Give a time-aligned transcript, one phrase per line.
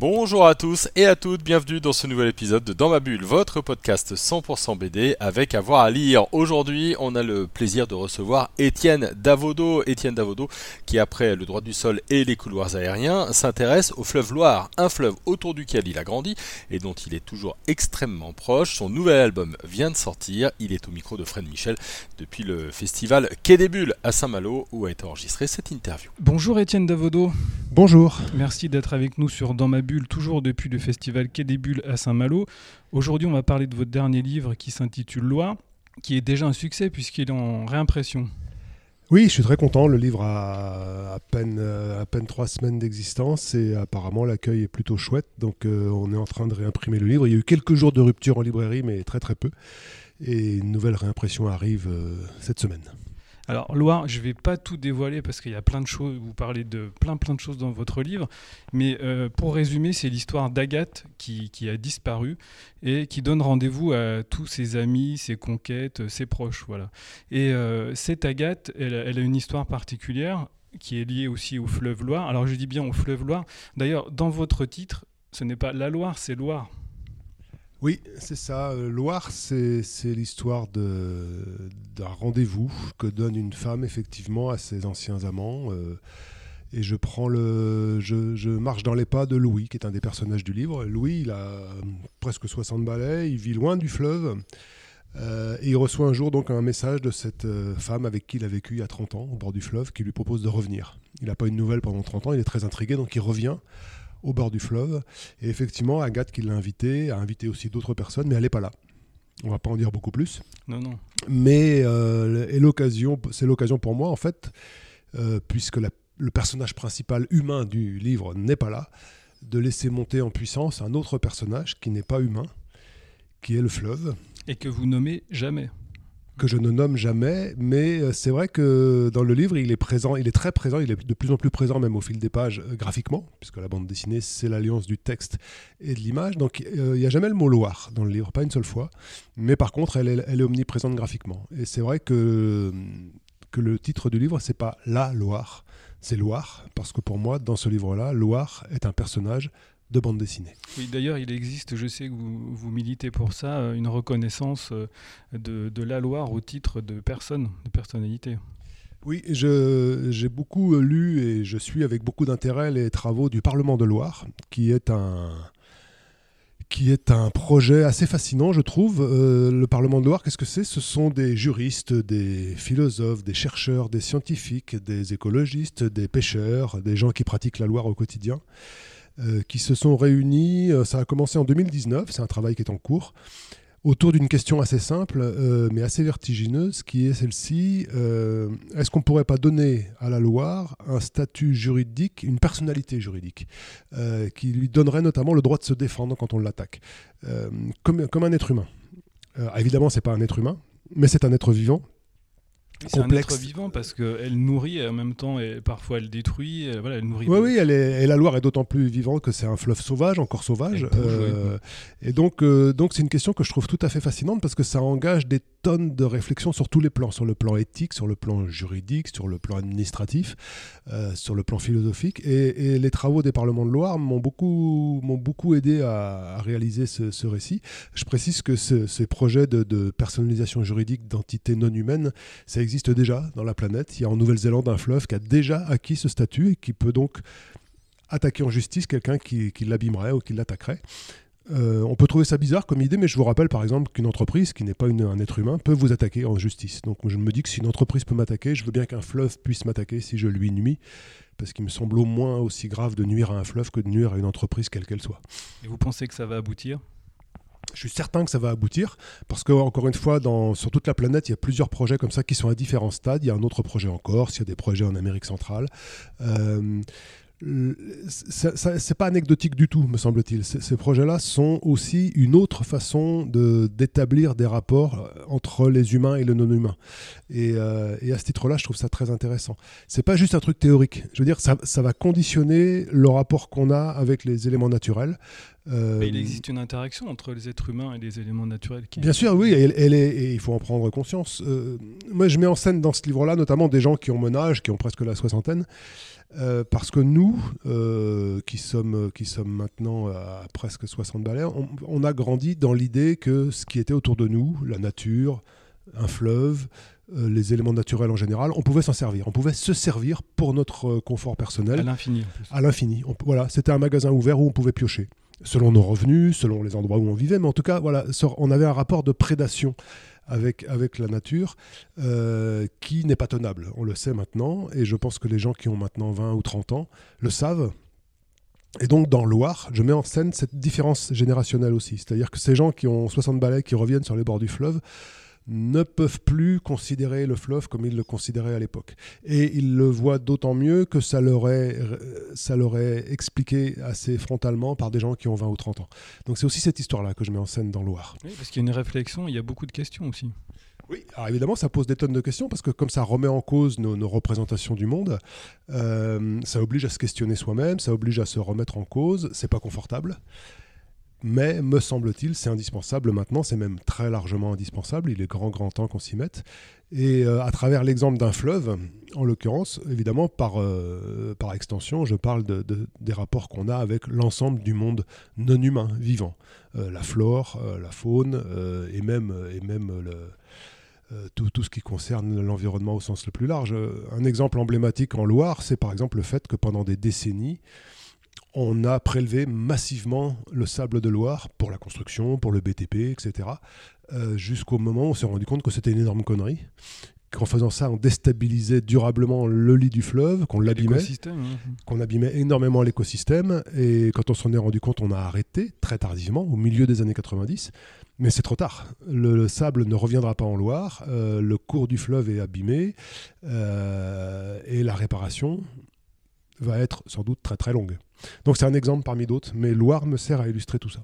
[0.00, 3.22] Bonjour à tous et à toutes, bienvenue dans ce nouvel épisode de Dans ma bulle,
[3.22, 6.24] votre podcast 100% BD avec avoir à lire.
[6.32, 9.82] Aujourd'hui, on a le plaisir de recevoir Étienne Davodo.
[9.84, 10.48] Étienne Davodo,
[10.86, 14.88] qui après le droit du sol et les couloirs aériens, s'intéresse au fleuve Loire, un
[14.88, 16.34] fleuve autour duquel il a grandi
[16.70, 18.76] et dont il est toujours extrêmement proche.
[18.76, 20.50] Son nouvel album vient de sortir.
[20.60, 21.76] Il est au micro de Fred Michel
[22.16, 26.10] depuis le festival Quai des Bulles à Saint-Malo où a été enregistrée cette interview.
[26.18, 27.32] Bonjour Étienne Davodo.
[27.70, 28.18] Bonjour.
[28.34, 31.82] Merci d'être avec nous sur Dans ma bulle toujours depuis le festival Quai des Bulles
[31.86, 32.46] à Saint-Malo.
[32.92, 35.56] Aujourd'hui, on va parler de votre dernier livre qui s'intitule Loi,
[36.02, 38.28] qui est déjà un succès puisqu'il est en réimpression.
[39.10, 39.88] Oui, je suis très content.
[39.88, 45.26] Le livre a à peine, euh, trois semaines d'existence et apparemment l'accueil est plutôt chouette.
[45.38, 47.26] Donc euh, on est en train de réimprimer le livre.
[47.26, 49.50] Il y a eu quelques jours de rupture en librairie, mais très très peu.
[50.24, 52.82] Et une nouvelle réimpression arrive euh, cette semaine.
[53.50, 56.16] Alors Loire, je ne vais pas tout dévoiler parce qu'il y a plein de choses,
[56.18, 58.28] vous parlez de plein plein de choses dans votre livre,
[58.72, 62.38] mais euh, pour résumer, c'est l'histoire d'Agathe qui, a disparu
[62.84, 66.64] et qui donne rendez-vous à tous ses amis, ses conquêtes, ses proches.
[66.68, 66.92] Voilà.
[67.32, 70.46] Et euh, cette Agathe, elle, a une histoire particulière
[70.78, 72.28] qui est liée aussi au fleuve Loire.
[72.28, 73.44] Alors je dis bien au fleuve Loire.
[73.76, 76.70] D'ailleurs, dans votre titre, ce n'est pas la Loire, c'est Loire.
[77.82, 78.72] Oui, c'est ça.
[78.72, 85.72] Euh, Loire, c'est l'histoire d'un rendez-vous que donne une femme effectivement à ses anciens amants.
[85.72, 85.98] Euh,
[86.74, 90.00] et je prends le, je, marche dans les pas de Louis, qui est un des
[90.00, 90.84] personnages du livre.
[90.84, 91.62] Louis, il a
[92.20, 94.36] presque 60 balais, il vit loin du fleuve.
[95.16, 97.46] Euh, et il reçoit un jour donc un message de cette
[97.78, 99.90] femme avec qui il a vécu il y a 30 ans au bord du fleuve
[99.90, 100.98] qui lui propose de revenir.
[101.22, 103.56] Il n'a pas une nouvelle pendant 30 ans, il est très intrigué donc il revient
[104.22, 105.02] au bord du fleuve.
[105.40, 108.60] Et effectivement, Agathe qui l'a invité, a invité aussi d'autres personnes, mais elle n'est pas
[108.60, 108.70] là.
[109.44, 110.42] On va pas en dire beaucoup plus.
[110.68, 110.98] Non, non.
[111.28, 114.50] Mais euh, l'occasion, c'est l'occasion pour moi, en fait,
[115.14, 118.90] euh, puisque le personnage principal humain du livre n'est pas là,
[119.42, 122.46] de laisser monter en puissance un autre personnage qui n'est pas humain,
[123.40, 124.14] qui est le fleuve.
[124.46, 125.70] Et que vous nommez jamais
[126.40, 129.76] que je ne nomme jamais, mais euh, c'est vrai que dans le livre, il est
[129.76, 132.18] présent, il est très présent, il est de plus en plus présent même au fil
[132.18, 135.36] des pages euh, graphiquement, puisque la bande dessinée, c'est l'alliance du texte
[135.80, 136.38] et de l'image.
[136.38, 138.64] Donc euh, il n'y a jamais le mot Loire dans le livre, pas une seule
[138.64, 138.88] fois,
[139.36, 141.46] mais par contre, elle est, elle est omniprésente graphiquement.
[141.54, 142.72] Et c'est vrai que,
[143.50, 145.66] que le titre du livre, c'est pas La Loire,
[146.00, 149.50] c'est Loire, parce que pour moi, dans ce livre-là, Loire est un personnage
[149.90, 150.54] de bande dessinée.
[150.78, 154.70] Oui, d'ailleurs, il existe, je sais que vous, vous, militez pour ça, euh, une reconnaissance
[154.72, 154.86] euh,
[155.32, 158.38] de, de, la Loire au titre de personne, de personnalité.
[159.06, 163.86] Oui, j'ai beaucoup lu et je suis avec beaucoup d'intérêt les travaux du Parlement de
[163.86, 165.30] Loire, qui est un,
[166.68, 169.00] qui est un projet assez fascinant, je trouve.
[169.00, 170.64] Euh, le Parlement de Loire, qu'est-ce que c'est?
[170.64, 176.96] Ce sont des juristes, des philosophes, des chercheurs, des scientifiques, des écologistes, des pêcheurs, des
[176.96, 178.40] gens qui pratiquent la Loire au quotidien
[179.20, 180.72] euh, qui se sont réunis.
[180.72, 183.12] Euh, ça a commencé en 2019, c'est un travail qui est en cours,
[183.84, 187.86] autour d'une question assez simple, euh, mais assez vertigineuse, qui est celle-ci.
[188.76, 193.46] Est-ce qu'on ne pourrait pas donner à la Loire un statut juridique, une personnalité juridique,
[194.34, 196.80] qui lui donnerait notamment le droit de se défendre quand on l'attaque,
[197.82, 198.66] comme, comme un être humain
[199.56, 200.58] Évidemment, ce n'est pas un être humain,
[200.94, 201.82] mais c'est un être vivant
[202.86, 206.70] c'est un être vivant parce qu'elle nourrit et en même temps et parfois elle détruit.
[206.80, 207.26] voilà, elle nourrit.
[207.28, 209.80] Oui, oui, elle est, et la Loire est d'autant plus vivante que c'est un fleuve
[209.80, 210.86] sauvage, encore sauvage.
[210.94, 211.58] Euh,
[212.02, 214.54] et donc, euh, donc c'est une question que je trouve tout à fait fascinante parce
[214.54, 217.92] que ça engage des tonnes de réflexions sur tous les plans, sur le plan éthique,
[217.92, 220.36] sur le plan juridique, sur le plan administratif,
[220.92, 222.20] euh, sur le plan philosophique.
[222.24, 227.26] Et, les travaux des parlements de Loire m'ont beaucoup, m'ont beaucoup aidé à, réaliser ce,
[227.26, 227.60] récit.
[227.94, 232.12] Je précise que ces projets de, de personnalisation juridique d'entités non humaines,
[232.46, 233.98] ça existe déjà dans la planète.
[233.98, 236.72] Il y a en Nouvelle-Zélande un fleuve qui a déjà acquis ce statut et qui
[236.72, 237.18] peut donc
[238.08, 240.80] attaquer en justice quelqu'un qui, l'abîmerait ou qui l'attaquerait.
[241.52, 244.06] Euh, on peut trouver ça bizarre comme idée, mais je vous rappelle par exemple qu'une
[244.06, 246.82] entreprise qui n'est pas un être humain peut vous attaquer en justice.
[246.82, 249.36] Donc je me dis que si une entreprise peut m'attaquer, je veux bien qu'un fleuve
[249.38, 250.78] puisse m'attaquer si je lui nuis,
[251.38, 253.88] parce qu'il me semble au moins aussi grave de nuire à un fleuve que de
[253.88, 255.20] nuire à une entreprise quelle qu'elle soit.
[255.64, 256.78] Et vous pensez que ça va aboutir?
[257.74, 258.96] Je suis certain que ça va aboutir
[259.28, 260.20] parce que encore une fois,
[260.54, 262.90] sur toute la planète, il y a plusieurs projets comme ça qui sont à différents
[262.90, 263.24] stades.
[263.24, 265.24] Il y a un autre projet en Corse, il y a des projets en Amérique
[265.24, 265.66] centrale.
[266.20, 266.82] Euh,
[268.18, 270.44] c'est pas anecdotique du tout, me semble-t-il.
[270.44, 276.24] Ces projets-là sont aussi une autre façon d'établir des rapports euh, entre les humains et
[276.24, 276.76] le non-humain.
[277.30, 279.56] Et, euh, et, à ce titre-là, je trouve ça très intéressant.
[279.88, 281.04] C'est pas juste un truc théorique.
[281.14, 285.18] Je veux dire, ça, ça va conditionner le rapport qu'on a avec les éléments naturels.
[285.68, 288.86] Euh, il existe une interaction entre les êtres humains et les éléments naturels.
[288.88, 289.00] Qui...
[289.00, 291.42] Bien sûr, oui, elle, est, et il faut en prendre conscience.
[292.10, 294.62] moi, je mets en scène dans ce livre-là notamment des gens qui ont mon âge,
[294.62, 295.66] qui ont presque la soixantaine,
[296.38, 301.44] euh, parce que nous, euh, qui, sommes, qui sommes maintenant à presque 60 balais,
[301.86, 305.42] on, a grandi dans l'idée que ce qui était autour de nous, la nature,
[305.96, 306.68] un fleuve,
[307.16, 309.26] euh, les éléments naturels en général, on pouvait s'en servir.
[309.26, 311.80] On pouvait se servir pour notre confort personnel.
[311.80, 312.24] À l'infini.
[312.52, 313.02] À l'infini.
[313.24, 315.08] Voilà, c'était un magasin ouvert où on pouvait piocher
[315.42, 318.04] selon nos revenus, selon les endroits où on vivait, mais en tout cas, voilà,
[318.38, 319.74] on avait un rapport de prédation
[320.26, 321.56] avec, avec la nature
[321.98, 323.72] euh, qui n'est pas tenable.
[323.76, 326.42] On le sait maintenant, et je pense que les gens qui ont maintenant 20 ou
[326.42, 326.88] 30 ans
[327.18, 327.72] le savent.
[328.80, 331.98] Et donc dans Loire, je mets en scène cette différence générationnelle aussi.
[331.98, 334.80] C'est-à-dire que ces gens qui ont 60 balais, qui reviennent sur les bords du fleuve,
[335.50, 338.94] ne peuvent plus considérer le fleuve comme ils le considéraient à l'époque.
[339.24, 341.76] Et ils le voient d'autant mieux que ça leur, est,
[342.34, 345.88] ça leur est expliqué assez frontalement par des gens qui ont 20 ou 30 ans.
[346.26, 348.16] Donc c'est aussi cette histoire-là que je mets en scène dans Loire.
[348.24, 350.30] Oui, parce qu'il y a une réflexion, il y a beaucoup de questions aussi.
[350.88, 353.40] Oui, alors évidemment, ça pose des tonnes de questions parce que comme ça remet en
[353.40, 355.18] cause nos, représentations du monde,
[355.70, 359.30] euh, ça oblige à se questionner soi-même, ça oblige à se remettre en cause.
[359.32, 360.18] C'est pas confortable.
[361.22, 365.70] Mais me semble-t-il, c'est indispensable maintenant, c'est même très largement indispensable, il est grand grand
[365.70, 366.44] temps qu'on s'y mette.
[366.92, 368.76] Et euh, à travers l'exemple d'un fleuve,
[369.14, 372.64] en l'occurrence, évidemment, par, euh, par extension, je parle de,
[373.00, 375.04] des rapports qu'on a avec l'ensemble du monde
[375.36, 376.36] non humain vivant,
[376.76, 378.42] euh, la flore, la faune
[378.92, 380.02] et même, et même
[381.34, 383.74] tout, ce qui concerne l'environnement au sens le plus large.
[384.12, 387.60] Un exemple emblématique en Loire, c'est par exemple le fait que pendant des décennies,
[388.54, 393.48] on a prélevé massivement le sable de Loire pour la construction, pour le BTP, etc.
[394.12, 396.58] Euh, jusqu'au moment où on s'est rendu compte que c'était une énorme connerie.
[397.30, 400.98] Qu'en faisant ça, on déstabilisait durablement le lit du fleuve, qu'on l'abîmait,
[401.86, 403.62] qu'on abîmait énormément l'écosystème.
[403.76, 407.02] Et quand on s'en est rendu compte, on a arrêté très tardivement, au milieu des
[407.02, 407.70] années 90.
[408.18, 408.88] Mais c'est trop tard.
[409.08, 411.04] Le, sable ne reviendra pas en Loire.
[411.08, 412.96] Euh, le cours du fleuve est abîmé.
[413.44, 415.62] Euh, et la réparation
[416.60, 417.98] va être sans doute très très longue.
[418.44, 421.00] Donc c'est un exemple parmi d'autres, mais Loire me sert à illustrer tout ça.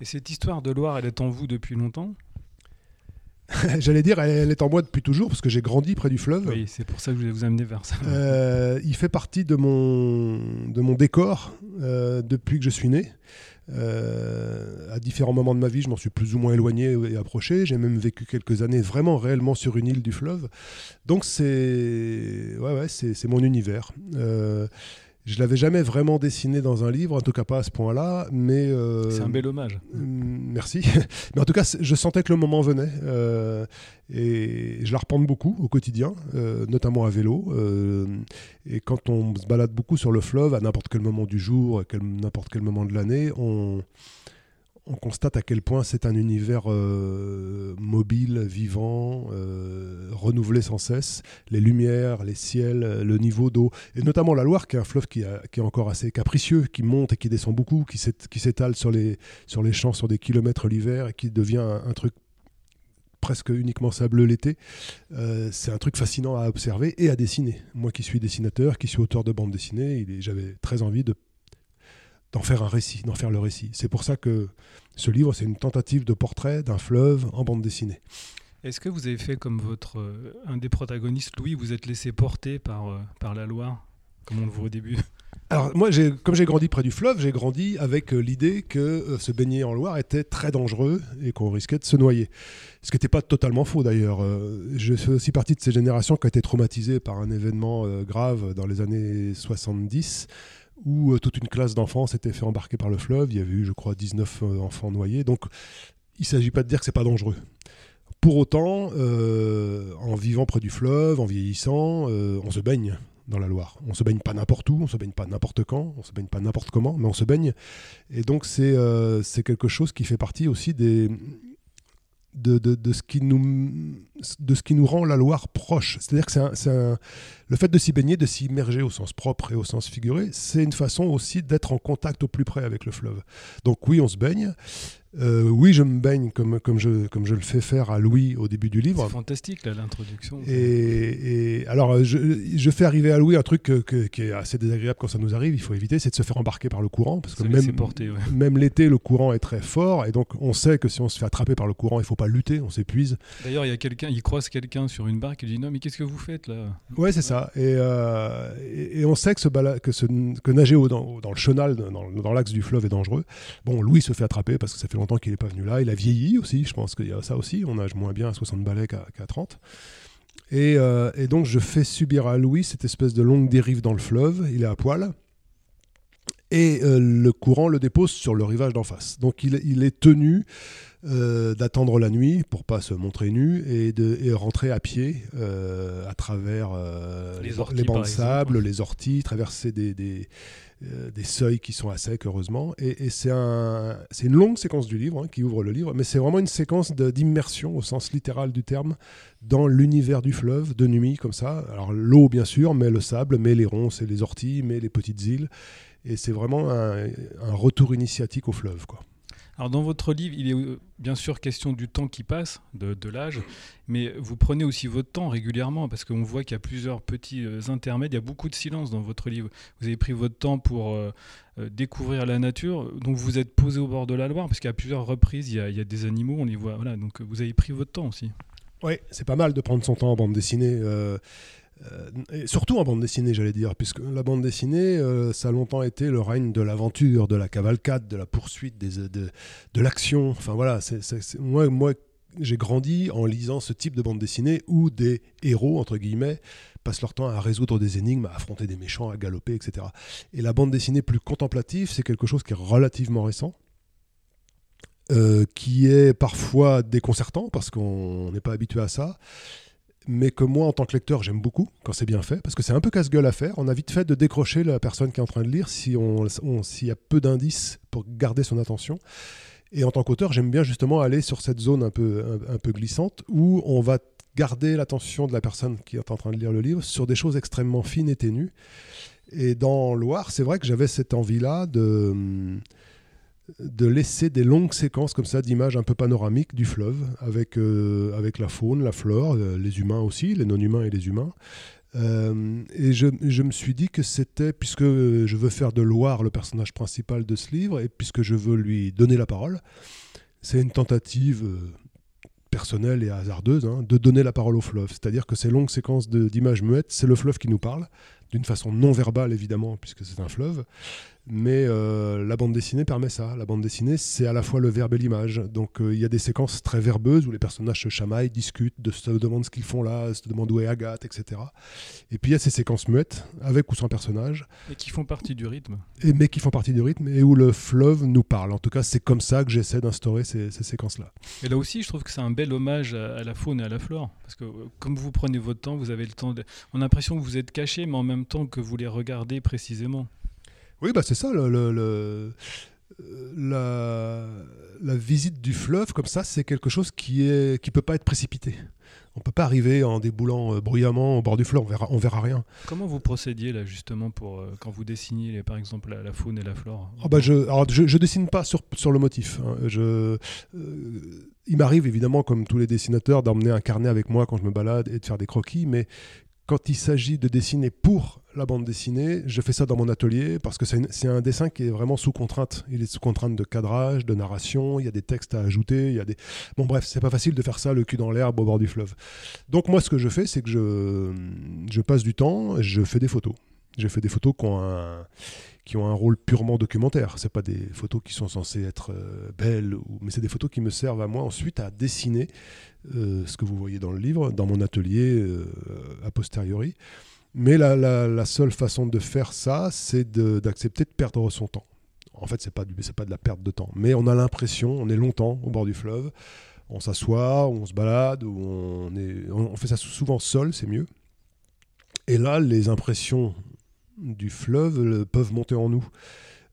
[0.00, 2.14] Et cette histoire de Loire, elle est en vous depuis longtemps?
[3.78, 6.46] J'allais dire, elle est en moi depuis toujours, parce que j'ai grandi près du fleuve.
[6.46, 7.96] Oui, c'est pour ça que je vais vous amener vers ça.
[8.06, 10.38] Euh, il fait partie de mon,
[10.68, 13.12] de mon décor euh, depuis que je suis né.
[13.72, 17.16] Euh, à différents moments de ma vie, je m'en suis plus ou moins éloigné et
[17.16, 17.66] approché.
[17.66, 20.48] J'ai même vécu quelques années vraiment réellement sur une île du fleuve.
[21.06, 23.92] Donc c'est ouais, c'est mon univers.
[24.14, 24.66] Euh,
[25.26, 28.26] je l'avais jamais vraiment dessiné dans un livre, en tout cas pas à ce point-là,
[28.32, 28.68] mais...
[28.70, 29.78] Euh, c'est un bel hommage.
[29.92, 30.82] Mm, merci.
[31.34, 32.90] mais en tout cas, je sentais que le moment venait.
[33.02, 33.66] Euh,
[34.12, 37.54] et je la repente beaucoup au quotidien, euh, notamment à vélo.
[38.66, 41.80] et quand on se balade beaucoup sur le fleuve, à n'importe quel moment du jour,
[41.80, 43.82] à n'importe quel moment de l'année, on
[44.90, 51.22] on constate à quel point c'est un univers euh, mobile, vivant, euh, renouvelé sans cesse.
[51.48, 55.06] Les lumières, les ciels, le niveau d'eau, et notamment la Loire, qui est un fleuve
[55.06, 57.98] qui, est encore assez capricieux, qui monte et qui descend beaucoup, qui
[58.38, 59.16] s'étale sur les,
[59.72, 62.12] champs sur des kilomètres l'hiver et qui devient un, truc
[63.20, 64.56] presque uniquement sableux l'été.
[65.12, 67.62] Euh, c'est un truc fascinant à observer et à dessiner.
[67.74, 71.14] Moi qui suis dessinateur, qui suis auteur de bande dessinée, j'avais très envie de
[72.32, 73.70] d'en faire un récit, d'en faire le récit.
[73.72, 74.48] C'est pour ça que
[74.96, 78.00] ce livre, c'est une tentative de portrait d'un fleuve en bande dessinée.
[78.62, 82.12] Est-ce que vous avez fait comme votre euh, un des protagonistes, Louis, vous êtes laissé
[82.12, 83.86] porter par, euh, par la Loire,
[84.26, 84.98] comme on le voit au début?
[85.48, 85.88] Alors moi,
[86.22, 89.72] comme j'ai grandi près du fleuve, j'ai grandi avec euh, l'idée que se baigner en
[89.72, 92.28] Loire était très dangereux et qu'on risquait de se noyer.
[92.82, 94.20] Ce qui n'était pas totalement faux d'ailleurs.
[94.76, 98.54] je fais aussi partie de ces générations qui ont été traumatisées par un événement grave
[98.54, 100.28] dans les années 70
[100.84, 103.32] où euh, toute une classe d'enfants s'était fait embarquer par le fleuve.
[103.32, 105.24] Il y avait eu, je crois, 19 euh, enfants noyés.
[105.24, 105.44] Donc,
[106.18, 107.36] il ne s'agit pas de dire que c'est pas dangereux.
[108.20, 113.48] Pour autant, euh, en vivant près du fleuve, en vieillissant, on se baigne dans la
[113.48, 113.78] Loire.
[113.88, 116.26] On se baigne pas n'importe où, on se baigne pas n'importe quand, on se baigne
[116.26, 117.54] pas n'importe comment, mais on se baigne.
[118.10, 118.74] Et donc c'est
[119.22, 121.08] c'est quelque chose qui fait partie aussi des,
[122.34, 123.96] de, ce qui nous,
[124.38, 125.98] de ce qui nous rend la Loire proche.
[126.00, 129.54] C'est-à-dire que c'est le fait de s'y baigner, de s'y immerger au sens propre et
[129.54, 132.92] au sens figuré, c'est une façon aussi d'être en contact au plus près avec le
[132.92, 133.22] fleuve.
[133.64, 134.54] Donc oui, on se baigne,
[135.18, 138.36] Euh, oui, je me baigne comme, comme, je, comme je le fais faire à Louis
[138.36, 139.04] au début du livre.
[139.06, 140.40] C'est fantastique, l'introduction.
[140.46, 142.18] Et, et, alors, je,
[142.54, 145.18] je, fais arriver à Louis un truc que, que, qui est assez désagréable quand ça
[145.18, 147.20] nous arrive, il faut éviter, c'est de se faire embarquer par le courant.
[147.20, 148.18] Parce que même, porter, ouais.
[148.32, 150.06] même l'été, le courant est très fort.
[150.06, 152.06] Et donc, on sait que si on se fait attraper par le courant, il ne
[152.06, 153.18] faut pas lutter, on s'épuise.
[153.42, 155.80] D'ailleurs, il y a quelqu'un, il croise quelqu'un sur une barque, il dit Non, mais
[155.80, 156.78] qu'est-ce que vous faites là?
[156.96, 157.50] Ouais, c'est ça.
[157.56, 160.06] Et, euh, et, et, on sait que, ce que, ce,
[160.40, 163.24] que nager au, dans, dans, le chenal, dans, dans l'axe du fleuve, est dangereux.
[163.64, 165.80] Bon, Louis se fait attraper parce que ça fait longtemps qu'il n'est pas venu là
[165.80, 167.64] il a vieilli aussi, je pense qu'il y a ça aussi.
[167.66, 169.58] On nage moins bien à 60 balais qu'à 30.
[170.52, 173.92] Et, euh, et, donc je fais subir à Louis cette espèce de longue dérive dans
[173.92, 174.48] le fleuve.
[174.52, 175.12] Il est à poil.
[176.50, 179.20] Et euh, le courant le dépose sur le rivage d'en face.
[179.20, 180.44] Donc il est tenu
[181.06, 185.24] euh, d'attendre la nuit pour pas se montrer nu et de et rentrer à pied
[185.34, 190.28] euh, à travers euh, les, orties, les bancs de sable, les orties, traverser des, des,
[190.82, 192.74] des, seuils qui sont à sec, heureusement.
[192.76, 196.04] Et, et c'est un, une longue séquence du livre hein, qui ouvre le livre, mais
[196.04, 198.96] c'est vraiment une séquence d'immersion au sens littéral du terme
[199.40, 201.64] dans l'univers du fleuve, de nuit, comme ça.
[201.72, 204.90] Alors l'eau, bien sûr, mais le sable, mais les ronces et les orties, mais les
[204.90, 205.48] petites îles.
[206.04, 209.00] Et c'est vraiment un, un retour initiatique au fleuve, quoi.
[209.60, 213.10] Alors dans votre livre, il est euh, bien sûr question du temps qui passe, de,
[213.10, 213.40] l'âge,
[213.88, 217.44] mais vous prenez aussi votre temps régulièrement parce qu'on voit qu'il y a plusieurs petits
[217.44, 219.50] euh, intermèdes, il y a beaucoup de silence dans votre livre.
[219.78, 221.12] Vous avez pris votre temps pour euh,
[221.58, 225.04] découvrir la nature, donc vous êtes posé au bord de la Loire parce qu'à plusieurs
[225.04, 227.92] reprises, il y, a, des animaux, on les voit, voilà, donc vous avez pris votre
[227.92, 228.30] temps aussi.
[228.82, 230.80] Oui, c'est pas mal de prendre son temps en bande dessinée.
[231.92, 235.82] Euh, surtout en bande dessinée, j'allais dire, puisque la bande dessinée, euh, ça a longtemps
[235.82, 240.30] été le règne de l'aventure, de la cavalcade, de la poursuite, des, de, l'action.
[240.30, 240.80] Enfin voilà,
[241.70, 241.94] moi,
[242.38, 246.40] j'ai grandi en lisant ce type de bande dessinée où des héros, entre guillemets,
[246.84, 249.86] passent leur temps à résoudre des énigmes, à affronter des méchants, à galoper, etc.
[250.32, 253.54] Et la bande dessinée plus contemplative, c'est quelque chose qui est relativement récent.
[255.10, 259.18] Euh, qui est parfois déconcertant parce qu'on n'est pas habitué à ça
[260.10, 262.62] mais que moi, en tant que lecteur, j'aime beaucoup quand c'est bien fait, parce que
[262.62, 263.54] c'est un peu casse-gueule à faire.
[263.58, 265.96] On a vite fait de décrocher la personne qui est en train de lire si
[265.96, 266.26] on,
[266.62, 268.98] s'il y a peu d'indices pour garder son attention.
[269.72, 272.58] Et en tant qu'auteur, j'aime bien justement aller sur cette zone un peu, un, un,
[272.58, 273.98] peu glissante où on va
[274.34, 277.14] garder l'attention de la personne qui est en train de lire le livre sur des
[277.14, 278.52] choses extrêmement fines et ténues.
[279.30, 282.58] Et dans Loire, c'est vrai que j'avais cette envie-là de
[283.58, 288.16] de laisser des longues séquences comme ça d'images un peu panoramiques du fleuve avec, euh,
[288.16, 291.32] avec la faune, la flore, euh, les humains aussi, les non-humains et les humains.
[291.96, 296.22] Euh, et je, je, me suis dit que c'était, puisque je veux faire de Loire
[296.22, 299.60] le personnage principal de ce livre, et puisque je veux lui donner la parole,
[300.40, 301.44] c'est une tentative
[302.50, 304.88] personnelle et hasardeuse hein, de donner la parole au fleuve.
[304.88, 307.88] C'est-à-dire que ces longues séquences d'images muettes, c'est le fleuve qui nous parle,
[308.30, 310.64] d'une façon non verbale évidemment, puisque c'est un fleuve.
[311.30, 313.36] Mais euh, la bande dessinée permet ça.
[313.36, 315.40] La bande dessinée, c'est à la fois le verbe et l'image.
[315.52, 318.74] Donc il euh, y a des séquences très verbeuses où les personnages se chamaillent, discutent,
[318.78, 321.40] de, se demandent ce qu'ils font là, se demandent où est Agathe, etc.
[322.10, 324.46] Et puis il y a ces séquences muettes, avec ou sans personnage.
[324.70, 325.78] Et qui font partie du rythme.
[326.02, 328.52] Et, mais qui font partie du rythme et où le fleuve nous parle.
[328.52, 331.12] En tout cas, c'est comme ça que j'essaie d'instaurer ces, ces séquences-là.
[331.44, 333.64] Et là aussi, je trouve que c'est un bel hommage à, à, la faune et
[333.64, 334.10] à la flore.
[334.22, 336.42] Parce que euh, comme vous prenez votre temps, vous avez le temps de...
[336.72, 339.40] On a l'impression que vous êtes caché, mais en même temps que vous les regardez
[339.40, 340.08] précisément.
[340.82, 342.32] Oui, bah c'est ça, le, le, le,
[343.36, 344.26] la,
[344.82, 348.04] la, visite du fleuve, comme ça, c'est quelque chose qui ne qui peut pas être
[348.04, 348.56] précipité.
[349.16, 351.88] On ne peut pas arriver en déboulant euh, bruyamment au bord du fleuve, on verra,
[351.90, 352.44] on verra rien.
[352.66, 356.38] Comment vous procédiez là justement pour euh, quand vous dessiniez par exemple la, la, faune
[356.38, 356.92] et la flore?
[357.04, 359.40] Oh, bah, je, alors, je, je, dessine pas sur, sur le motif.
[359.44, 359.56] Hein.
[359.66, 360.16] Je,
[360.54, 364.44] euh, il m'arrive évidemment, comme tous les dessinateurs, d'emmener un carnet avec moi quand je
[364.44, 365.88] me balade et de faire des croquis, mais
[366.50, 370.40] quand il s'agit de dessiner pour la bande dessinée, je fais ça dans mon atelier
[370.40, 372.64] parce que c'est un dessin qui est vraiment sous contrainte.
[372.68, 375.90] Il est sous contrainte de cadrage, de narration, il y a des textes à ajouter,
[375.90, 376.16] il y a des...
[376.56, 378.66] Bon bref, c'est pas facile de faire ça le cul dans l'herbe au bord du
[378.66, 378.96] fleuve.
[379.48, 381.14] Donc moi ce que je fais, c'est que je,
[381.70, 383.34] je passe du temps, je fais des photos.
[383.78, 385.06] J'ai fait des photos qui ont un,
[385.64, 387.14] qui ont un rôle purement documentaire.
[387.18, 390.60] C'est pas des photos qui sont censées être euh, belles, mais c'est des photos qui
[390.60, 392.28] me servent à moi ensuite à dessiner
[392.96, 395.46] euh, ce que vous voyez dans le livre, dans mon atelier euh,
[396.04, 396.74] a posteriori.
[397.34, 401.66] Mais la, la, seule façon de faire ça, c'est d'accepter de, perdre son temps.
[402.14, 402.64] En fait, c'est pas
[402.96, 405.64] pas de la perte de temps, mais on a l'impression, on est longtemps au bord
[405.64, 406.10] du fleuve,
[406.68, 410.86] on s'assoit, on se balade, on est, on fait ça souvent seul, c'est mieux.
[412.08, 413.36] Et là, les impressions
[414.00, 415.86] du fleuve le, peuvent monter en nous.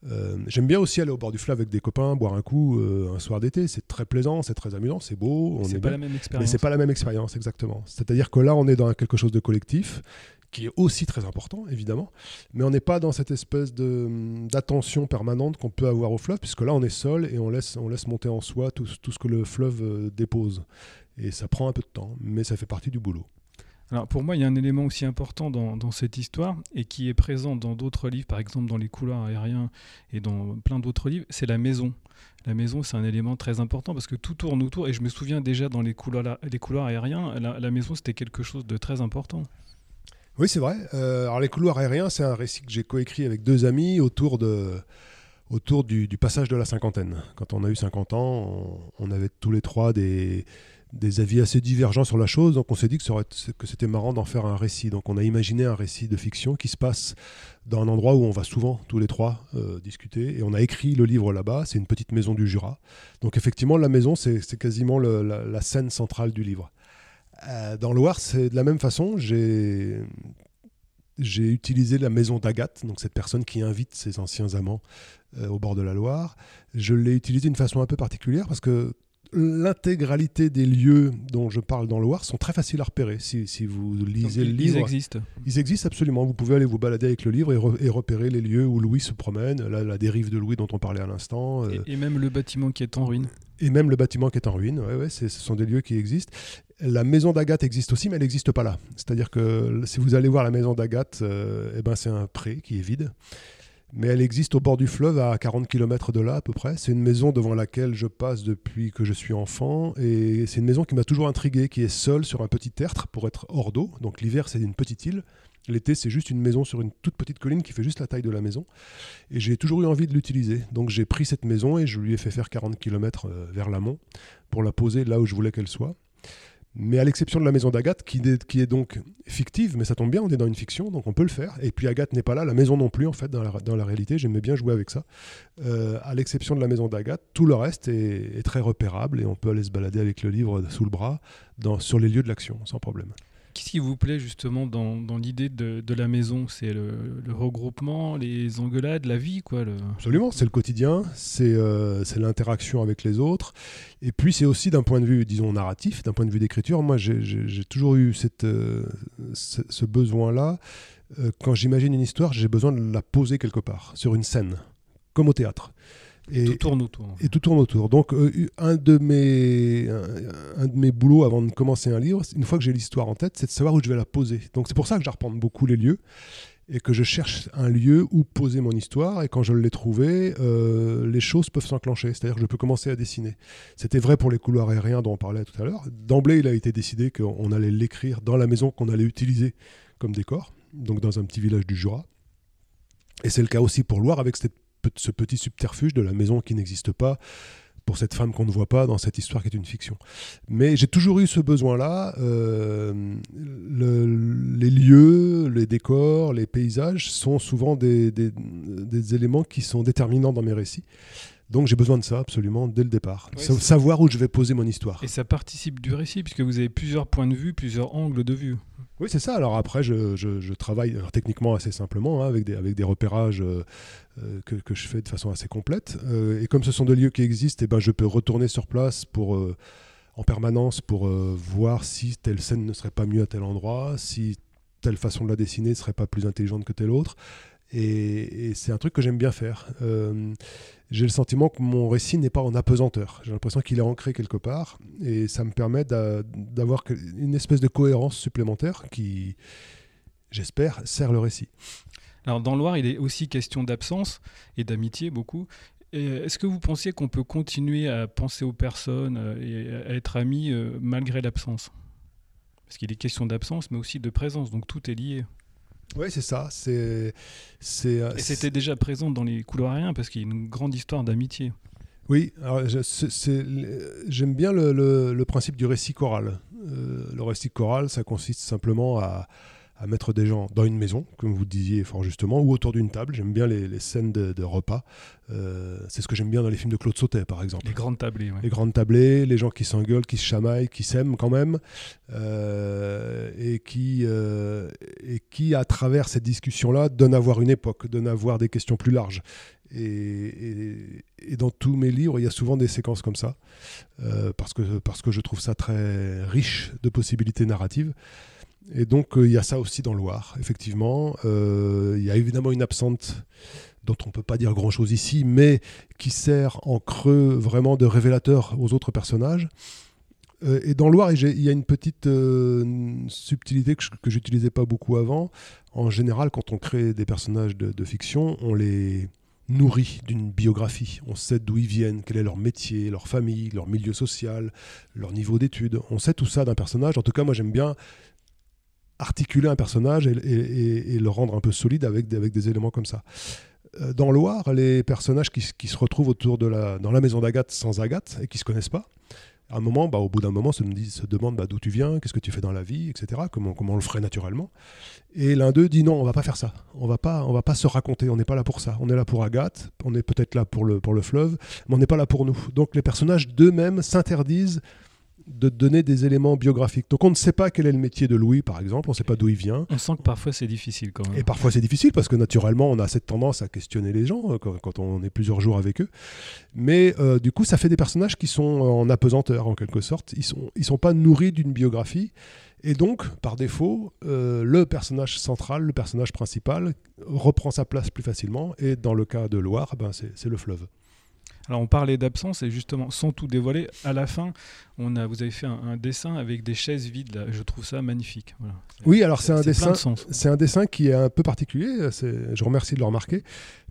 [0.05, 2.79] Euh, J'aime bien aussi aller au bord du fleuve avec des copains, boire un coup
[2.79, 3.67] euh, un soir d'été.
[3.67, 5.61] C'est très plaisant, c'est très amusant, c'est beau.
[5.63, 5.91] C'est pas bien.
[5.91, 6.41] la même expérience.
[6.41, 7.83] Mais c'est pas la même expérience, exactement.
[7.85, 10.01] C'est-à-dire que là, on est dans quelque chose de collectif
[10.51, 12.11] qui est aussi très important, évidemment,
[12.53, 16.61] mais on n'est pas dans cette espèce d'attention permanente qu'on peut avoir au fleuve, puisque
[16.61, 19.19] là, on est seul et on laisse, on laisse monter en soi tout, tout ce
[19.19, 20.63] que le fleuve euh, dépose.
[21.17, 23.25] Et ça prend un peu de temps, mais ça fait partie du boulot.
[23.91, 27.07] Alors pour moi, il y a un élément aussi important dans, cette histoire et qui
[27.07, 29.69] est présent dans d'autres livres, par exemple dans les couloirs aériens
[30.11, 31.93] et dans plein d'autres livres, c'est la maison.
[32.45, 34.87] La maison, c'est un élément très important parce que tout tourne autour.
[34.87, 38.43] Et je me souviens déjà dans les couloirs, les couloirs aériens, la, maison, c'était quelque
[38.43, 39.43] chose de très important.
[40.37, 40.75] Oui, c'est vrai.
[40.93, 44.37] Euh, alors les couloirs aériens, c'est un récit que j'ai coécrit avec deux amis autour
[44.37, 44.79] de
[45.49, 47.23] autour du, passage de la cinquantaine.
[47.35, 50.45] Quand on a eu 50 ans, on avait tous les trois des
[50.93, 54.13] des avis assez divergents sur la chose, donc on s'est dit que, que c'était marrant
[54.13, 54.89] d'en faire un récit.
[54.89, 57.15] Donc on a imaginé un récit de fiction qui se passe
[57.65, 60.61] dans un endroit où on va souvent, tous les trois, euh, discuter, et on a
[60.61, 62.79] écrit le livre là-bas, c'est une petite maison du Jura.
[63.21, 66.71] Donc effectivement, la maison, c'est quasiment la, scène centrale du livre.
[67.47, 70.01] Euh, dans Loire, c'est de la même façon, j'ai...
[71.19, 74.83] Utilisé la maison d'Agathe, donc cette personne qui invite ses anciens amants
[75.39, 76.37] euh, au bord de la Loire.
[76.75, 78.93] Je l'ai utilisé d'une façon un peu particulière parce que
[79.33, 83.17] l'intégralité des lieux dont je parle dans le Loire sont très faciles à repérer.
[83.19, 85.19] Si, si vous lisez Donc, le livre, ils existent.
[85.45, 86.25] Ils existent absolument.
[86.25, 88.79] Vous pouvez aller vous balader avec le livre et, re, et repérer les lieux où
[88.79, 91.65] Louis se promène, la, la, dérive de Louis dont on parlait à l'instant.
[91.65, 93.27] Euh, et, et, même le bâtiment qui est en ruine.
[93.59, 94.79] Et même le bâtiment qui est en ruine.
[94.79, 96.31] Ouais, ouais, ce sont des lieux qui existent.
[96.79, 98.77] La maison d'Agathe existe aussi, mais elle n'existe pas là.
[98.95, 102.57] C'est-à-dire que si vous allez voir la maison d'Agathe, euh, eh ben c'est un pré
[102.57, 103.11] qui est vide
[103.93, 106.75] mais elle existe au bord du fleuve à 40 km de là à peu près.
[106.77, 110.65] C'est une maison devant laquelle je passe depuis que je suis enfant et c'est une
[110.65, 113.71] maison qui m'a toujours intrigué, qui est seule sur un petit tertre pour être hors
[113.71, 113.91] d'eau.
[114.01, 115.23] Donc l'hiver c'est une petite île,
[115.67, 118.21] l'été c'est juste une maison sur une toute petite colline qui fait juste la taille
[118.21, 118.65] de la maison
[119.31, 120.63] et j'ai toujours eu envie de l'utiliser.
[120.71, 123.99] Donc j'ai pris cette maison et je lui ai fait faire 40 km vers l'amont
[124.49, 125.95] pour la poser là où je voulais qu'elle soit.
[126.79, 130.21] Mais à l'exception de la maison d'Agathe, qui, est donc fictive, mais ça tombe bien,
[130.21, 131.57] on est dans une fiction, donc on peut le faire.
[131.59, 133.41] Et puis Agathe n'est pas là, la maison non plus, en fait, dans
[133.75, 134.19] la, réalité.
[134.19, 135.03] J'aimais bien jouer avec ça.
[135.65, 139.35] Euh, à l'exception de la maison d'Agathe, tout le reste est, très repérable et on
[139.35, 141.19] peut aller se balader avec le livre sous le bras
[141.79, 143.11] sur les lieux de l'action, sans problème.
[143.57, 146.47] Qu'est-ce qui vous plaît justement dans, dans l'idée de, de, la maison?
[146.47, 146.93] C'est le,
[147.27, 149.65] regroupement, les engueulades, la vie quoi.
[149.95, 153.55] Absolument, c'est le quotidien, c'est euh, l'interaction avec les autres.
[154.03, 156.83] Et puis c'est aussi d'un point de vue, disons, narratif, d'un point de vue d'écriture.
[156.83, 158.85] Moi, j'ai toujours eu cette, euh,
[159.33, 160.59] ce, ce besoin-là.
[161.17, 164.57] Euh, quand j'imagine une histoire, j'ai besoin de la poser quelque part, sur une scène,
[165.13, 165.73] comme au théâtre.
[166.31, 167.15] Et, tout tourne autour.
[167.21, 167.89] Et tout tourne autour.
[167.89, 172.21] Donc, euh, un, de mes, un, un, de mes boulots avant de commencer un livre,
[172.35, 174.41] une fois que j'ai l'histoire en tête, c'est de savoir où je vais la poser.
[174.53, 175.99] Donc, c'est pour ça que j'arpente beaucoup les lieux
[176.69, 179.23] et que je cherche un lieu où poser mon histoire.
[179.23, 182.09] Et quand je l'ai trouvé, euh, les choses peuvent s'enclencher.
[182.09, 183.37] C'est-à-dire que je peux commencer à dessiner.
[183.75, 185.83] C'était vrai pour les couloirs aériens dont on parlait tout à l'heure.
[185.91, 189.55] D'emblée, il a été décidé qu'on allait l'écrire dans la maison qu'on allait utiliser
[189.97, 192.05] comme décor, donc dans un petit village du Jura.
[193.23, 194.53] Et c'est le cas aussi pour Loire avec cette
[194.95, 197.19] ce petit subterfuge de la maison qui n'existe pas
[197.87, 199.97] pour cette femme qu'on ne voit pas dans cette histoire qui est une fiction.
[200.49, 202.13] Mais j'ai toujours eu ce besoin-là.
[202.19, 204.05] Euh, le,
[204.57, 210.33] les lieux, les décors, les paysages sont souvent des, des, des, éléments qui sont déterminants
[210.33, 210.83] dans mes récits.
[211.49, 213.31] Donc j'ai besoin de ça absolument dès le départ.
[213.37, 215.01] Savoir où je vais poser mon histoire.
[215.01, 218.33] Et ça participe du récit puisque vous avez plusieurs points de vue, plusieurs angles de
[218.33, 218.57] vue.
[218.99, 219.35] Oui, c'est ça.
[219.35, 223.63] Alors après, je, travaille techniquement assez simplement, hein, avec, des, repérages euh,
[224.45, 225.97] que, que, je fais de façon assez complète.
[226.05, 228.65] Euh, et comme ce sont des lieux qui existent, eh ben, je peux retourner sur
[228.65, 229.55] place euh,
[230.15, 234.37] en permanence pour voir si telle scène ne serait pas mieux à tel endroit, si
[234.81, 237.15] telle façon de la dessiner ne serait pas plus intelligente que telle autre.
[237.71, 239.67] Et, c'est un truc que j'aime bien faire.
[239.81, 240.33] Euh,
[240.89, 243.21] j'ai le sentiment que mon récit n'est pas en apesanteur.
[243.23, 244.79] J'ai l'impression qu'il est ancré quelque part.
[245.01, 249.35] Et ça me permet d'avoir une espèce de cohérence supplémentaire qui,
[250.31, 251.49] j'espère, sert le récit.
[252.25, 254.21] Alors dans Loire, il est aussi question d'absence
[254.57, 255.47] et d'amitié beaucoup.
[255.93, 260.51] Est-ce que vous pensiez qu'on peut continuer à penser aux personnes et à être amis
[260.81, 261.71] malgré l'absence?
[262.65, 265.23] Parce qu'il est question d'absence, mais aussi de présence, donc tout est lié.
[265.95, 266.47] Oui, c'est ça.
[266.51, 267.13] C'est,
[267.59, 270.75] c'est, Et c'était déjà présent dans les couloirs aériens parce qu'il y a une grande
[270.75, 271.53] histoire d'amitié.
[272.09, 273.45] Oui, alors je, c'est,
[274.07, 276.39] j'aime bien le, le, le, principe du récit choral.
[276.65, 279.27] Euh, le récit choral, ça consiste simplement à,
[279.79, 282.89] à mettre des gens dans une maison, comme vous disiez fort justement, ou autour d'une
[282.89, 283.13] table.
[283.13, 284.83] J'aime bien les, les, scènes de, de repas.
[285.29, 287.67] Euh, c'est ce que j'aime bien dans les films de Claude Sautet, par exemple.
[287.67, 288.31] Les grandes tablées.
[288.31, 288.39] Ouais.
[288.41, 291.59] Les grandes tablées, les gens qui s'engueulent, qui se chamaillent, qui s'aiment quand même,
[292.11, 294.69] euh, et, qui, euh,
[295.03, 298.49] et qui, à travers cette discussion-là, donnent à voir une époque, donnent à voir des
[298.49, 299.21] questions plus larges.
[299.69, 303.35] Et, et, et, dans tous mes livres, il y a souvent des séquences comme ça,
[304.37, 307.93] parce, que, parce que je trouve ça très riche de possibilités narratives.
[308.73, 311.15] Et donc, il y a ça aussi dans le Loir, effectivement.
[311.23, 313.23] Il y a évidemment une absente
[313.87, 315.61] dont on ne peut pas dire grand-chose ici, mais
[315.97, 319.47] qui sert en creux vraiment de révélateur aux autres personnages.
[320.43, 324.65] Euh, et dans Loire, il y a une petite euh, subtilité que, je j'utilisais pas
[324.65, 325.31] beaucoup avant.
[325.71, 329.09] En général, quand on crée des personnages de, fiction, on les
[329.49, 330.99] nourrit d'une biographie.
[331.07, 334.51] On sait d'où ils viennent, quel est leur métier, leur famille, leur milieu social,
[334.93, 335.79] leur niveau d'études.
[335.89, 336.97] On sait tout ça d'un personnage.
[336.97, 337.75] En tout cas, moi, j'aime bien
[338.99, 343.03] articuler un personnage et, le rendre un peu solide avec, avec des éléments comme ça.
[343.81, 347.51] Euh, dans Loire, les personnages qui, se retrouvent autour de la, dans la maison d'Agathe
[347.51, 348.89] sans Agathe et qui se connaissent pas,
[349.49, 351.99] à un moment, bah, au bout d'un moment, se, se demande bah, d'où tu viens,
[351.99, 353.21] qu'est-ce que tu fais dans la vie, etc.
[353.31, 354.51] Comment, comment on le ferait naturellement.
[355.15, 356.53] Et l'un d'eux dit non, on va pas faire ça.
[356.75, 358.09] On va pas, on va pas se raconter.
[358.09, 358.77] On n'est pas là pour ça.
[358.81, 359.71] On est là pour Agathe.
[359.85, 362.25] On est peut-être là pour le, pour le fleuve, mais on n'est pas là pour
[362.25, 362.37] nous.
[362.53, 364.61] Donc les personnages d'eux-mêmes s'interdisent
[365.27, 366.87] de donner des éléments biographiques.
[366.89, 368.95] Donc on ne sait pas quel est le métier de Louis, par exemple, on ne
[368.95, 369.65] sait pas d'où il vient.
[369.69, 371.19] On sent que parfois c'est difficile quand même.
[371.19, 374.23] Et parfois c'est difficile parce que naturellement on a cette tendance à questionner les gens
[374.31, 375.89] euh, quand, on est plusieurs jours avec eux.
[376.55, 380.13] Mais euh, du coup ça fait des personnages qui sont en apesanteur en quelque sorte.
[380.13, 382.11] Ils ne sont, ils sont pas nourris d'une biographie.
[382.63, 386.73] Et donc, par défaut, euh, le personnage central, le personnage principal,
[387.05, 388.55] reprend sa place plus facilement.
[388.57, 390.65] Et dans le cas de Loire, ben, c'est le fleuve.
[391.47, 394.33] Alors on parlait d'absence et justement sans tout dévoiler, à la fin,
[394.77, 397.15] on a, vous avez fait un, dessin avec des chaises vides.
[397.15, 397.25] Là.
[397.31, 398.35] Je trouve ça magnifique.
[398.85, 399.73] Oui, alors c'est un dessin,
[400.11, 401.89] c'est un dessin qui est un peu particulier.
[401.91, 403.23] Je remercie de le remarquer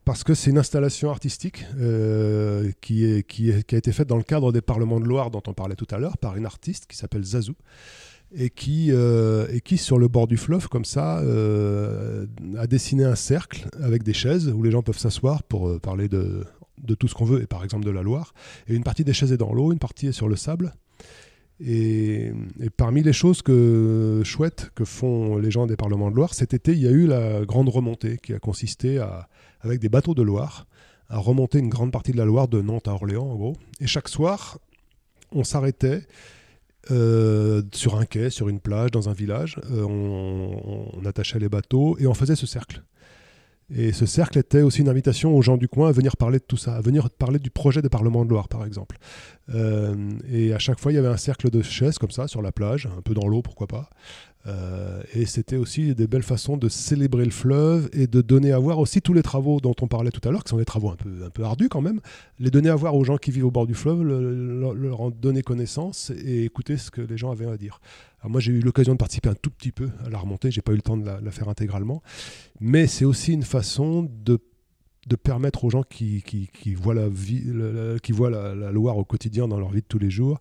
[0.07, 4.09] parce que c'est une installation artistique euh, qui, est, qui, est, qui, a été faite
[4.09, 6.47] dans le cadre des Parlements de Loire dont on parlait tout à l'heure par une
[6.47, 7.57] artiste qui s'appelle Zazou
[8.33, 13.05] et qui, euh, et qui sur le bord du fleuve comme ça euh, a dessiné
[13.05, 16.45] un cercle avec des chaises où les gens peuvent s'asseoir pour parler de
[16.83, 18.35] de tout ce qu'on veut, et par exemple de la Loire.
[18.69, 20.75] Et une partie des chaises est dans l'eau, une partie est sur le sable.
[21.59, 22.33] Et,
[22.77, 26.73] parmi les choses que, chouettes que font les gens des Parlements de Loire, cet été,
[26.73, 29.29] il y a eu la grande remontée qui a consisté à,
[29.61, 30.67] avec des bateaux de Loire,
[31.09, 33.57] à remonter une grande partie de la Loire de Nantes à Orléans, en gros.
[33.81, 34.59] Et chaque soir,
[35.33, 36.03] on s'arrêtait
[36.91, 39.59] euh, sur un quai, sur une plage, dans un village.
[39.71, 42.83] Euh, on, attachait les bateaux et on faisait ce cercle.
[43.75, 46.45] Et ce cercle était aussi une invitation aux gens du coin à venir parler de
[46.45, 48.97] tout ça, à venir parler du projet des parlements de Loire, par exemple.
[49.55, 52.43] Euh, et à chaque fois, il y avait un cercle de chaises comme ça, sur
[52.43, 53.91] la plage, un peu dans l'eau, pourquoi pas.
[54.47, 58.59] Euh, et c'était aussi des belles façons de célébrer le fleuve et de donner à
[58.59, 60.91] voir aussi tous les travaux dont on parlait tout à l'heure, qui sont des travaux
[60.91, 62.01] un peu, un peu ardus quand même,
[62.39, 65.43] les donner à voir aux gens qui vivent au bord du fleuve, leur en donner
[65.43, 67.81] connaissance et écouter ce que les gens avaient à dire.
[68.25, 70.73] Moi j'ai eu l'occasion de participer un tout petit peu à la remontée, j'ai pas
[70.73, 72.03] eu le temps de la, faire intégralement,
[72.61, 74.39] mais c'est aussi une façon de
[75.09, 77.45] de permettre aux gens qui, qui, voient, la, vie,
[78.03, 80.41] qui la Loire au quotidien dans leur vie de tous les jours,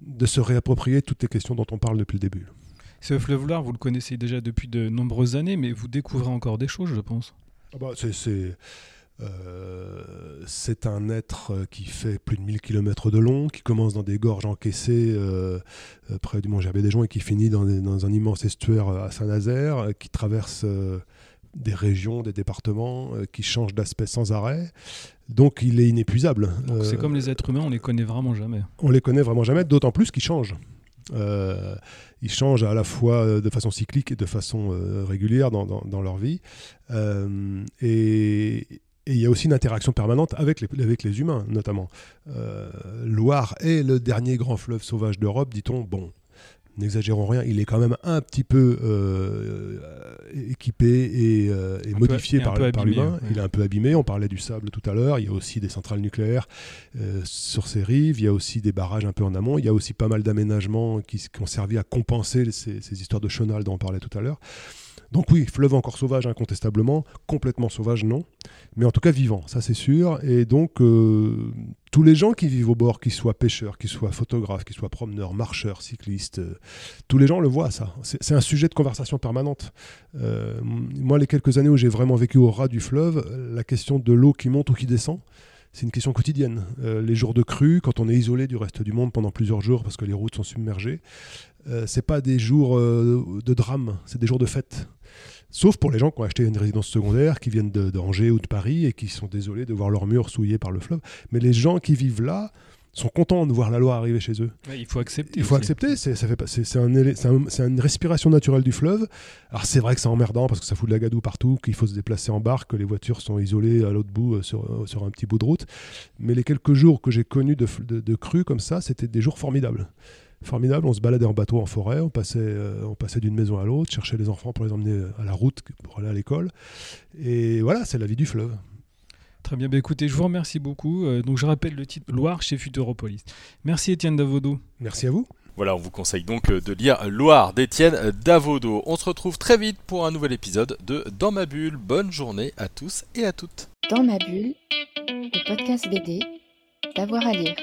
[0.00, 2.46] de se réapproprier toutes les questions dont on parle depuis le début.
[3.04, 6.56] Ce fleuve Loire, vous le connaissez déjà depuis de nombreuses années, mais vous découvrez encore
[6.56, 7.34] des choses, je pense.
[7.74, 7.90] Ah bah,
[9.20, 14.02] euh, c'est un être qui fait plus de 1000 km de long, qui commence dans
[14.02, 15.58] des gorges encaissées euh,
[16.10, 19.10] euh, près du Mont Gerbier des Joncs et qui finit dans, un immense estuaire à
[19.10, 20.64] Saint-Nazaire, qui traverse
[21.54, 24.72] des régions, des départements, qui change d'aspect sans arrêt.
[25.28, 26.48] Donc il est inépuisable.
[26.82, 28.62] c'est comme les êtres humains, on les connaît vraiment jamais.
[28.78, 30.54] On les connaît vraiment jamais, d'autant plus qu'ils changent.
[31.12, 31.74] Euh,
[32.22, 36.02] ils changent à la fois euh, de façon cyclique et de façon euh, régulière dans,
[36.02, 36.40] leur vie.
[37.80, 38.66] et,
[39.06, 41.90] il y a aussi une interaction permanente avec les, avec les humains, notamment.
[43.04, 45.82] Loire est le dernier grand fleuve sauvage d'Europe, dit-on.
[45.82, 46.10] Bon,
[46.78, 49.78] n'exagérons rien, il est quand même un petit peu euh,
[50.50, 53.18] équipé et, euh, modifié par, l'humain.
[53.30, 53.94] Il est un peu abîmé.
[53.94, 55.18] On parlait du sable tout à l'heure.
[55.18, 56.48] Il y a aussi des centrales nucléaires
[56.98, 58.20] euh, sur ses rives.
[58.20, 59.58] Il y a aussi des barrages un peu en amont.
[59.58, 63.20] Il y a aussi pas mal d'aménagements qui, ont servi à compenser ces, ces histoires
[63.20, 64.40] de chenal dont on parlait tout à l'heure.
[65.14, 68.24] Donc oui, fleuve encore sauvage incontestablement, complètement sauvage non,
[68.74, 70.18] mais en tout cas vivant, ça c'est sûr.
[70.24, 71.52] Et donc euh,
[71.92, 74.88] tous les gens qui vivent au bord, qu'ils soient pêcheurs, qu'ils soient photographes, qu'ils soient
[74.88, 76.58] promeneurs, marcheurs, cyclistes, euh,
[77.06, 77.94] tous les gens le voient ça.
[78.02, 79.72] C'est un sujet de conversation permanente.
[80.16, 83.24] Euh, moi, les quelques années où j'ai vraiment vécu au ras du fleuve,
[83.54, 85.20] la question de l'eau qui monte ou qui descend,
[85.72, 86.64] c'est une question quotidienne.
[86.78, 89.82] les jours de crue, quand on est isolé du reste du monde pendant plusieurs jours
[89.82, 91.00] parce que les routes sont submergées,
[91.68, 94.88] euh, c'est pas des jours de drame, c'est des jours de fête.
[95.50, 98.46] Sauf pour les gens qui ont acheté une résidence secondaire, qui viennent d'Angers ou de
[98.48, 100.98] Paris et qui sont désolés de voir leurs murs souillés par le fleuve.
[101.30, 102.50] Mais les gens qui vivent là
[102.94, 104.50] sont contents de voir la loi arriver chez eux.
[104.74, 105.38] il faut accepter.
[105.38, 105.94] Il faut accepter.
[105.94, 109.06] C'est un, une respiration naturelle du fleuve.
[109.50, 111.74] Alors c'est vrai que c'est emmerdant parce que ça fout de la gadoue partout, qu'il
[111.74, 114.64] faut se déplacer en barque, que les voitures sont isolées à l'autre bout euh, sur,
[114.64, 115.66] euh, sur, un petit bout de route.
[116.18, 119.20] Mais les quelques jours que j'ai connus de, de, de crues comme ça, c'était des
[119.20, 119.88] jours formidables
[120.44, 120.86] formidable.
[120.86, 123.64] On se baladait en bateau en forêt, on passait, euh, on passait d'une maison à
[123.64, 126.50] l'autre, cherchait les enfants pour les emmener à la route pour aller à l'école.
[127.18, 128.54] Et voilà, c'est la vie du fleuve.
[129.42, 131.04] Très bien, bah écoutez, je vous remercie beaucoup.
[131.04, 133.24] Euh, donc je rappelle le titre Loire chez Futuropolis.
[133.64, 134.58] Merci Étienne Davodo.
[134.80, 135.26] Merci à vous.
[135.56, 138.82] Voilà, on vous conseille donc de lire Loire d'Étienne Davodo.
[138.86, 141.76] On se retrouve très vite pour un nouvel épisode de Dans ma bulle.
[141.76, 143.68] Bonne journée à tous et à toutes.
[143.90, 144.54] Dans ma bulle,
[145.06, 146.20] le podcast BD,
[146.96, 147.54] d'avoir à lire.